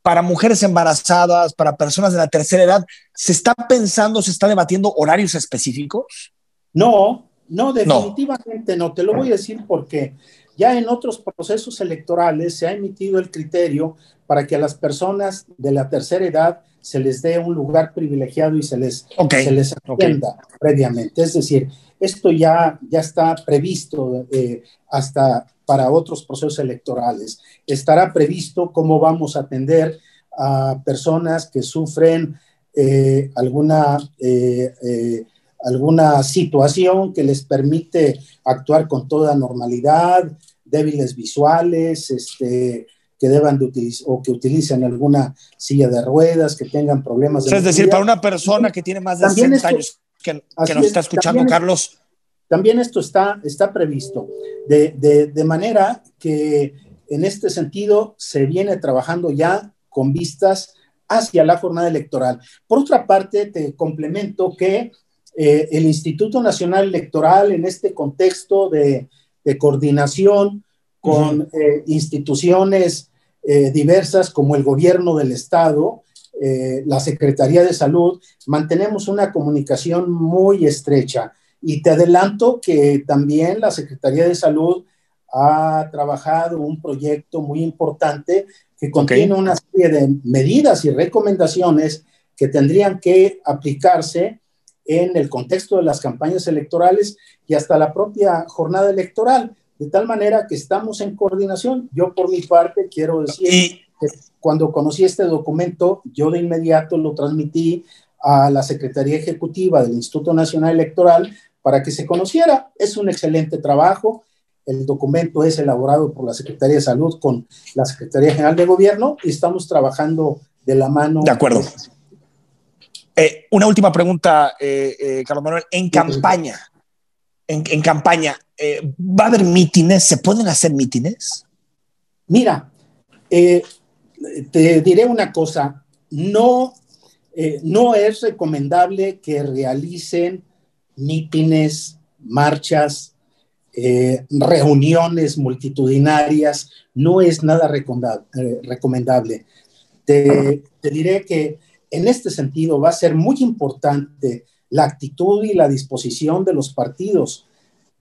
[0.00, 4.90] para mujeres embarazadas, para personas de la tercera edad, ¿se está pensando, se está debatiendo
[4.96, 6.32] horarios específicos?
[6.72, 8.92] No, no, definitivamente no.
[8.92, 10.14] Te lo voy a decir porque
[10.56, 15.46] ya en otros procesos electorales se ha emitido el criterio para que a las personas
[15.56, 19.72] de la tercera edad se les dé un lugar privilegiado y se les, se les
[19.72, 21.22] atienda previamente.
[21.22, 21.68] Es decir,
[22.00, 27.40] esto ya, ya está previsto eh, hasta para otros procesos electorales.
[27.66, 29.98] Estará previsto cómo vamos a atender
[30.36, 32.36] a personas que sufren
[32.74, 35.24] eh, alguna eh,
[35.60, 40.30] alguna situación que les permite actuar con toda normalidad,
[40.64, 42.86] débiles visuales, este,
[43.18, 47.56] que deban de utilizar o que utilicen alguna silla de ruedas, que tengan problemas de...
[47.56, 51.44] es decir, para una persona que tiene más de 60 años que, nos está escuchando,
[51.46, 51.98] Carlos.
[52.48, 54.28] También esto está, está previsto,
[54.68, 56.74] de, de, de manera que
[57.08, 60.74] en este sentido se viene trabajando ya con vistas
[61.08, 62.40] hacia la jornada electoral.
[62.66, 64.92] Por otra parte, te complemento que
[65.40, 69.08] eh, el Instituto Nacional Electoral en este contexto de,
[69.56, 70.64] coordinación
[71.00, 73.12] con eh, instituciones
[73.44, 76.02] eh, diversas como el gobierno del Estado,
[76.86, 81.32] la Secretaría de Salud, mantenemos una comunicación muy estrecha.
[81.60, 84.84] Y te adelanto que también la Secretaría de Salud
[85.32, 88.46] ha trabajado un proyecto muy importante
[88.78, 92.04] que contiene una serie de medidas y recomendaciones
[92.36, 94.40] que tendrían que aplicarse
[94.88, 100.06] en el contexto de las campañas electorales y hasta la propia jornada electoral, de tal
[100.06, 101.88] manera que estamos en coordinación.
[101.92, 104.06] Yo por mi parte quiero decir que
[104.40, 107.84] cuando conocí este documento, yo de inmediato lo transmití
[108.20, 112.72] a la Secretaría Ejecutiva del Instituto Nacional Electoral para que se conociera.
[112.76, 114.24] Es un excelente trabajo.
[114.64, 119.18] El documento es elaborado por la Secretaría de Salud con la Secretaría General de Gobierno
[119.22, 121.20] y estamos trabajando de la mano.
[121.24, 121.60] De acuerdo.
[123.18, 125.64] Eh, una última pregunta, eh, eh, Carlos Manuel.
[125.72, 126.56] En campaña,
[127.48, 128.38] en, campaña,
[128.98, 130.04] ¿va a haber mítines?
[130.04, 131.44] ¿Se pueden hacer mítines?
[132.28, 132.70] Mira,
[133.28, 135.84] te diré una cosa.
[136.10, 136.74] No,
[137.62, 140.44] no es recomendable que realicen
[140.94, 143.14] mítines, marchas,
[144.30, 146.70] reuniones multitudinarias.
[146.94, 149.46] No es nada recomendable.
[150.04, 151.58] te diré que
[151.90, 156.72] en este sentido va a ser muy importante la actitud y la disposición de los
[156.72, 157.46] partidos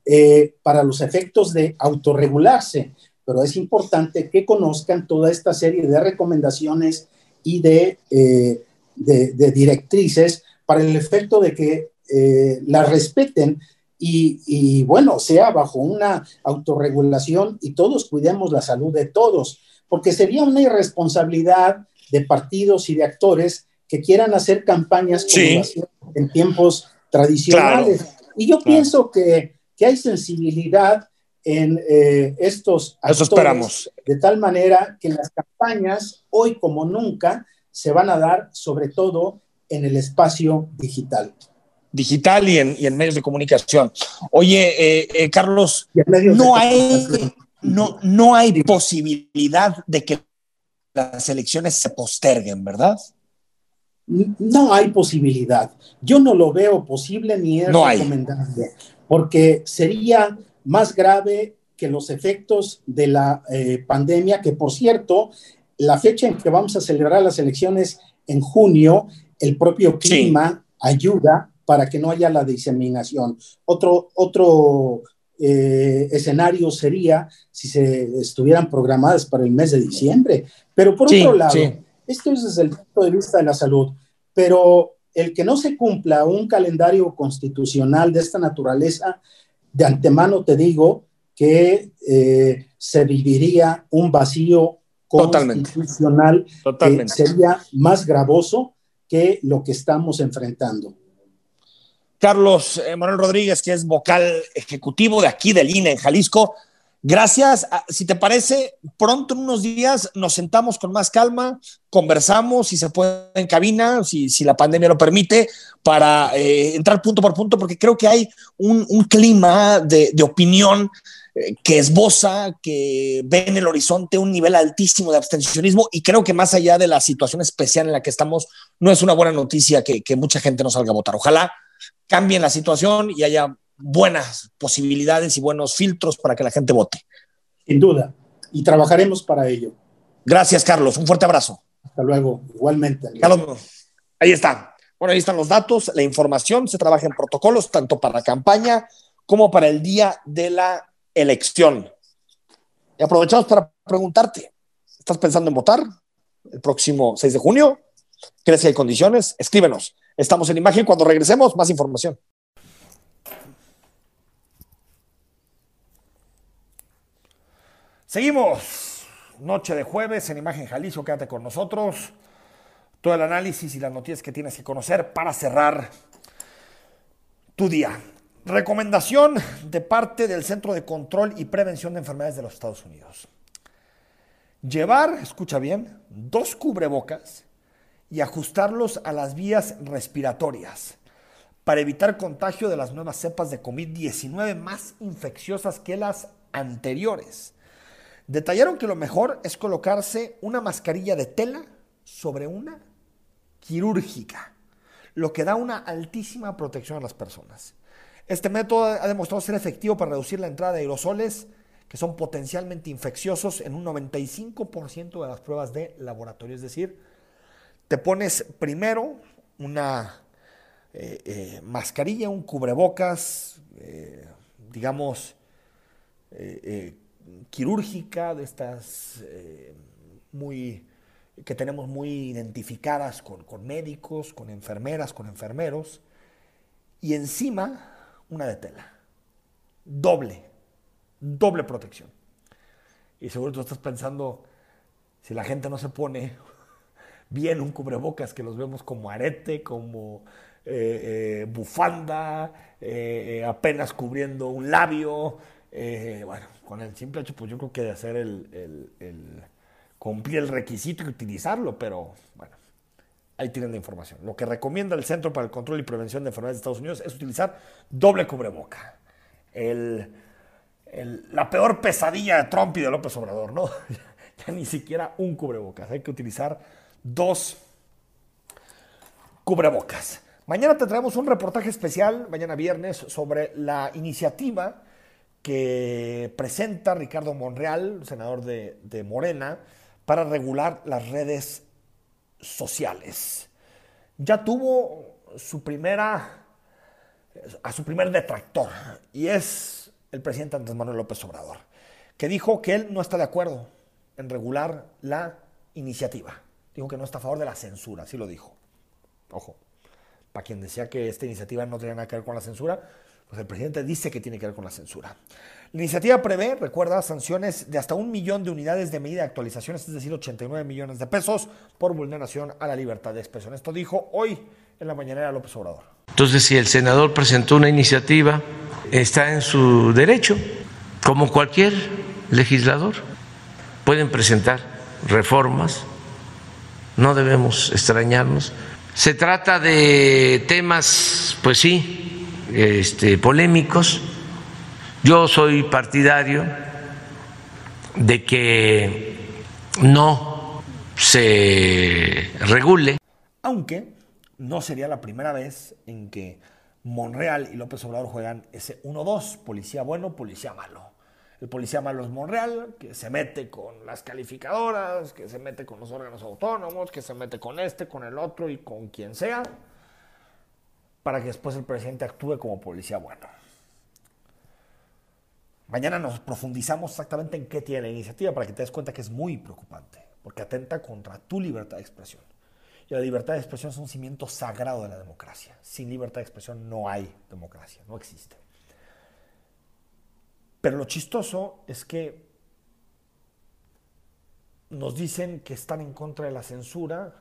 [0.06, 2.93] eh, para los efectos de autorregularse,
[3.26, 7.08] pero es importante que conozcan toda esta serie de recomendaciones
[7.43, 8.63] y de, eh,
[8.95, 13.60] directrices para el efecto de que eh, la respeten
[14.00, 20.43] y, bueno, sea bajo una autorregulación y todos cuidemos la salud de todos, porque sería
[20.43, 28.06] una irresponsabilidad de partidos y de actores que quieran hacer campañas como en tiempos tradicionales.
[28.36, 31.08] Y yo pienso que, que, hay sensibilidad
[31.43, 33.91] en eh, estos actores, Eso esperamos.
[34.06, 39.41] de tal manera que las campañas, hoy como nunca, se van a dar sobre todo
[39.69, 41.34] en el espacio digital.
[41.91, 43.91] Digital y en, y en medios de comunicación.
[44.32, 47.08] Oye, eh, eh, Carlos, no hay,
[47.62, 50.19] no, no hay posibilidad de que
[50.93, 52.97] las elecciones se posterguen, ¿verdad?
[54.07, 55.71] No hay posibilidad.
[56.01, 58.71] Yo no lo veo posible ni es recomendable,
[59.07, 65.31] porque sería más grave que los efectos de la eh, pandemia, que por cierto,
[65.77, 69.07] la fecha en que vamos a celebrar las elecciones en junio,
[69.39, 73.37] el propio clima ayuda para que no haya la diseminación.
[73.65, 75.03] Otro, otro
[75.39, 80.45] eh, escenario sería si se estuvieran programadas para el mes de diciembre.
[80.73, 81.53] Pero por otro lado,
[82.08, 83.89] esto es desde el punto de vista de la salud,
[84.33, 89.21] pero el que no se cumpla un calendario constitucional de esta naturaleza,
[89.73, 91.05] de antemano te digo
[91.35, 96.45] que eh, se viviría un vacío constitucional
[96.79, 98.73] que sería más gravoso
[99.08, 100.93] que lo que estamos enfrentando.
[102.19, 104.23] Carlos eh, Manuel Rodríguez, que es vocal
[104.55, 106.55] ejecutivo de aquí del INE en Jalisco,
[107.10, 107.65] Gracias.
[107.71, 111.58] Ah, si te parece, pronto en unos días nos sentamos con más calma,
[111.89, 115.47] conversamos, si se puede en cabina, si, si la pandemia lo permite,
[115.81, 118.27] para eh, entrar punto por punto, porque creo que hay
[118.58, 120.89] un, un clima de, de opinión
[121.33, 126.25] eh, que esboza, que ve en el horizonte un nivel altísimo de abstencionismo y creo
[126.25, 128.47] que más allá de la situación especial en la que estamos,
[128.81, 131.15] no es una buena noticia que, que mucha gente no salga a votar.
[131.15, 131.53] Ojalá
[132.05, 137.02] cambien la situación y haya buenas posibilidades y buenos filtros para que la gente vote.
[137.65, 138.13] Sin duda.
[138.52, 139.73] Y trabajaremos para ello.
[140.25, 140.98] Gracias, Carlos.
[140.98, 141.62] Un fuerte abrazo.
[141.84, 142.42] Hasta luego.
[142.54, 143.08] Igualmente.
[143.19, 144.75] Carlos, ahí está.
[145.00, 146.67] Bueno, ahí están los datos, la información.
[146.67, 148.88] Se trabaja en protocolos tanto para la campaña
[149.25, 151.90] como para el día de la elección.
[152.98, 154.54] Y aprovechamos para preguntarte,
[154.98, 155.84] ¿estás pensando en votar
[156.52, 157.80] el próximo 6 de junio?
[158.44, 159.36] ¿Crees que hay condiciones?
[159.38, 159.96] Escríbenos.
[160.15, 160.86] Estamos en imagen.
[160.86, 162.17] Cuando regresemos, más información.
[168.08, 169.05] Seguimos.
[169.39, 171.03] Noche de jueves en Imagen Jalisco.
[171.03, 172.13] Quédate con nosotros.
[173.01, 175.89] Todo el análisis y las noticias que tienes que conocer para cerrar
[177.58, 177.99] tu día.
[178.45, 179.35] Recomendación
[179.65, 183.27] de parte del Centro de Control y Prevención de Enfermedades de los Estados Unidos.
[184.62, 187.43] Llevar, escucha bien, dos cubrebocas
[188.10, 190.97] y ajustarlos a las vías respiratorias
[191.65, 197.53] para evitar contagio de las nuevas cepas de COVID-19 más infecciosas que las anteriores.
[198.28, 201.65] Detallaron que lo mejor es colocarse una mascarilla de tela
[202.04, 202.80] sobre una
[203.60, 204.54] quirúrgica,
[205.15, 207.73] lo que da una altísima protección a las personas.
[208.28, 211.48] Este método ha demostrado ser efectivo para reducir la entrada de aerosoles
[211.88, 216.56] que son potencialmente infecciosos en un 95% de las pruebas de laboratorio.
[216.56, 217.00] Es decir,
[217.88, 219.15] te pones primero
[219.58, 220.21] una
[220.94, 224.28] eh, eh, mascarilla, un cubrebocas, eh,
[224.71, 225.36] digamos,
[227.50, 229.73] quirúrgica, de estas eh,
[230.32, 230.86] muy
[231.46, 236.02] que tenemos muy identificadas con, con, médicos, con enfermeras, con enfermeros,
[237.00, 237.94] y encima
[238.30, 238.94] una de tela.
[239.86, 240.44] Doble,
[241.19, 242.10] doble protección.
[243.19, 244.44] Y seguro tú estás pensando,
[245.21, 246.34] si la gente no se pone
[247.30, 250.23] bien un cubrebocas, que los vemos como arete, como
[250.65, 252.52] eh, eh, bufanda,
[253.48, 255.38] apenas cubriendo un labio,
[255.71, 259.43] bueno, con el simple hecho, pues yo creo que de hacer el,
[259.99, 262.55] cumplir el requisito y utilizarlo, pero bueno,
[263.37, 264.19] ahí tienen la información.
[264.23, 267.01] Lo que recomienda el Centro para el Control y Prevención de Enfermedades de Estados Unidos
[267.05, 267.59] es utilizar
[267.89, 268.97] doble cubreboca.
[269.53, 273.69] la peor pesadilla de Trump y de López Obrador, ¿no?
[274.45, 276.59] ya ni siquiera un cubrebocas, hay que utilizar
[277.03, 277.57] dos
[279.43, 280.21] cubrebocas.
[280.45, 284.83] Mañana te traemos un reportaje especial, mañana viernes, sobre la iniciativa
[285.48, 289.60] que presenta Ricardo Monreal, senador de, Morena,
[290.04, 291.63] para regular las redes
[292.41, 293.50] sociales.
[294.17, 296.43] Ya tuvo su primera,
[297.63, 298.67] a su primer detractor,
[299.13, 301.60] y es el presidente Andrés Manuel López Obrador,
[302.17, 303.69] que dijo que él no está de acuerdo
[304.17, 305.39] en regular la
[305.75, 306.41] iniciativa.
[306.75, 308.54] Dijo que no está a favor de la censura, así lo dijo.
[309.31, 309.56] Ojo,
[310.33, 312.89] para quien decía que esta iniciativa no tenía nada que ver con la censura,
[313.30, 315.15] pues el presidente dice que tiene que ver con la censura.
[315.73, 319.88] La iniciativa prevé, recuerda, sanciones de hasta un millón de unidades de medida de actualizaciones,
[319.88, 323.54] es decir, 89 millones de pesos por vulneración a la libertad de expresión.
[323.54, 324.40] Esto dijo hoy
[324.80, 325.84] en la mañanera López Obrador.
[326.08, 328.42] Entonces, si el senador presentó una iniciativa,
[328.92, 330.38] está en su derecho,
[331.04, 331.73] como cualquier
[332.32, 332.96] legislador.
[333.84, 334.60] Pueden presentar
[335.08, 335.82] reformas,
[336.96, 338.54] no debemos extrañarnos.
[338.94, 342.16] Se trata de temas, pues sí,
[342.54, 344.02] este, polémicos.
[345.04, 346.45] Yo soy partidario
[347.95, 349.17] de que
[349.81, 350.63] no
[350.95, 352.98] se regule.
[353.41, 353.93] Aunque
[354.37, 356.39] no sería la primera vez en que
[356.83, 360.91] Monreal y López Obrador juegan ese 1-2, policía bueno, policía malo.
[361.39, 365.79] El policía malo es Monreal, que se mete con las calificadoras, que se mete con
[365.79, 369.43] los órganos autónomos, que se mete con este, con el otro y con quien sea
[371.08, 373.29] para que después el presidente actúe como policía bueno.
[375.69, 378.99] Mañana nos profundizamos exactamente en qué tiene la iniciativa para que te des cuenta que
[378.99, 382.21] es muy preocupante, porque atenta contra tu libertad de expresión.
[382.89, 385.58] Y la libertad de expresión es un cimiento sagrado de la democracia.
[385.62, 388.35] Sin libertad de expresión no hay democracia, no existe.
[390.60, 392.27] Pero lo chistoso es que
[394.71, 397.15] nos dicen que están en contra de la censura,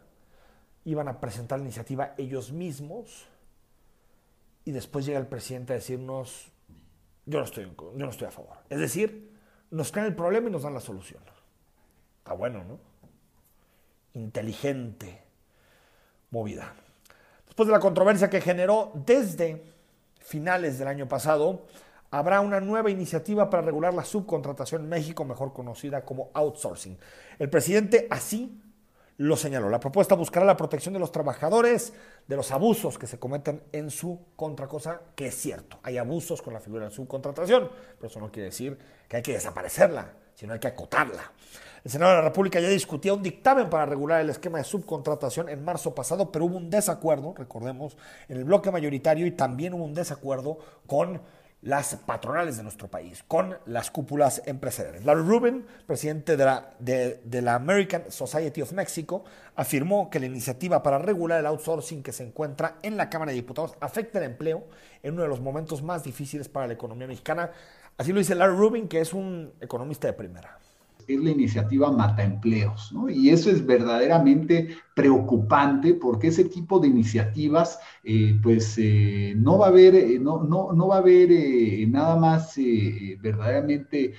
[0.85, 3.29] iban a presentar la iniciativa ellos mismos,
[4.67, 6.49] y después llega el presidente a decirnos,
[7.25, 8.57] yo no estoy, yo no estoy a favor.
[8.69, 9.33] Es decir,
[9.71, 11.23] nos crean el problema y nos dan la solución.
[12.19, 12.81] Está bueno, ¿no?
[14.15, 15.23] Inteligente
[16.31, 16.75] movida.
[17.47, 19.63] Después de la controversia que generó desde
[20.19, 21.67] finales del año pasado,
[22.11, 26.99] habrá una nueva iniciativa para regular la subcontratación en México, mejor conocida como outsourcing.
[27.39, 28.61] El presidente así
[29.19, 29.69] lo señaló.
[29.71, 31.93] La propuesta buscará la protección de los trabajadores
[32.27, 35.79] de los abusos que se cometen en su contra, cosa que es cierto.
[35.83, 39.33] Hay abusos con la figura de subcontratación, pero eso no quiere decir que hay que
[39.33, 41.33] desaparecerla, sino hay que acotarla.
[41.85, 45.49] El Senado de la República ya discutía un dictamen para regular el esquema de subcontratación
[45.49, 47.97] en marzo pasado, pero hubo un desacuerdo, recordemos,
[48.29, 50.59] en el bloque mayoritario y también hubo un desacuerdo
[50.89, 51.23] con
[51.63, 55.05] las patronales de nuestro país, con las cúpulas empresariales.
[55.05, 59.25] Larry Rubin, presidente de la, de, la, American Society of Mexico,
[59.57, 63.37] afirmó que la iniciativa para regular el outsourcing que se encuentra en la Cámara de
[63.37, 64.67] Diputados afecta el empleo
[65.03, 67.51] en uno de los momentos más difíciles para la economía mexicana.
[67.99, 70.56] Así lo dice Larry Rubin, que es un economista de primera
[71.07, 73.09] es la iniciativa Mata Empleos, ¿no?
[73.09, 79.67] Y eso es verdaderamente preocupante porque ese tipo de iniciativas, eh, pues eh, no va
[79.67, 81.29] a haber, eh, no, no, no, va a haber
[81.89, 82.59] nada más
[83.21, 84.15] verdaderamente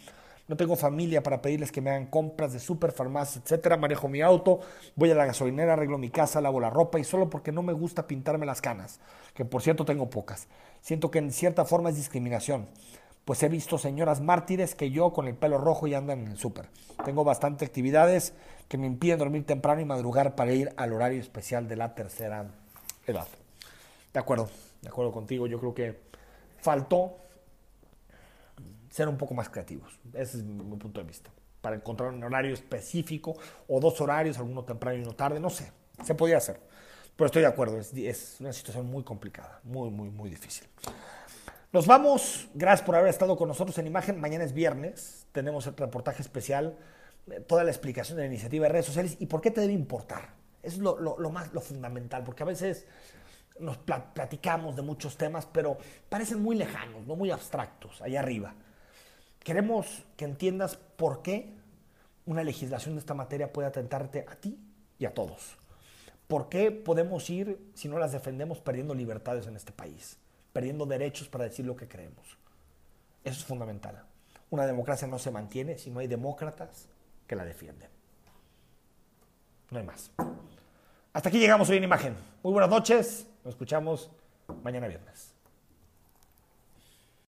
[0.48, 3.76] No tengo familia para pedirles que me hagan compras de super, farmacia, etcétera.
[3.76, 4.60] Manejo mi auto,
[4.94, 7.72] voy a la gasolinera, arreglo mi casa, lavo la ropa y solo porque no me
[7.72, 9.00] gusta pintarme las canas,
[9.34, 10.46] que por cierto tengo pocas.
[10.80, 12.68] Siento que en cierta forma es discriminación,
[13.24, 16.38] pues he visto señoras mártires que yo con el pelo rojo y andan en el
[16.38, 16.68] súper.
[17.04, 18.32] Tengo bastantes actividades
[18.68, 22.46] que me impiden dormir temprano y madrugar para ir al horario especial de la tercera
[23.04, 23.26] edad.
[24.12, 24.48] De acuerdo,
[24.80, 25.48] de acuerdo contigo.
[25.48, 26.00] Yo creo que
[26.58, 27.16] faltó
[28.96, 30.00] ser un poco más creativos.
[30.14, 31.30] Ese es mi punto de vista.
[31.60, 33.36] Para encontrar un horario específico
[33.68, 35.70] o dos horarios, alguno temprano y uno tarde, no sé.
[36.02, 36.58] Se podía hacer.
[37.14, 40.66] Pero estoy de acuerdo, es, una situación muy complicada, muy, muy, muy difícil.
[41.72, 42.48] Nos vamos.
[42.54, 44.18] Gracias por haber estado con nosotros en imagen.
[44.18, 45.26] Mañana es viernes.
[45.32, 46.78] Tenemos el reportaje especial,
[47.30, 49.74] eh, toda la explicación de la iniciativa de redes sociales y por qué te debe
[49.74, 50.30] importar.
[50.62, 52.86] Es lo, más lo fundamental, porque a veces
[53.60, 55.76] nos platicamos de muchos temas, pero
[56.08, 58.54] parecen muy lejanos, no muy abstractos, allá arriba.
[59.46, 61.54] Queremos que entiendas por qué
[62.24, 64.58] una legislación de esta materia puede atentarte a ti
[64.98, 65.56] y a todos.
[66.26, 70.18] ¿Por qué podemos ir, si no las defendemos, perdiendo libertades en este país?
[70.52, 72.26] Perdiendo derechos para decir lo que creemos.
[73.22, 74.02] Eso es fundamental.
[74.50, 76.88] Una democracia no se mantiene si no hay demócratas
[77.28, 77.88] que la defienden.
[79.70, 80.10] No hay más.
[81.12, 82.16] Hasta aquí llegamos hoy en imagen.
[82.42, 83.28] Muy buenas noches.
[83.44, 84.10] Nos escuchamos
[84.64, 85.35] mañana viernes.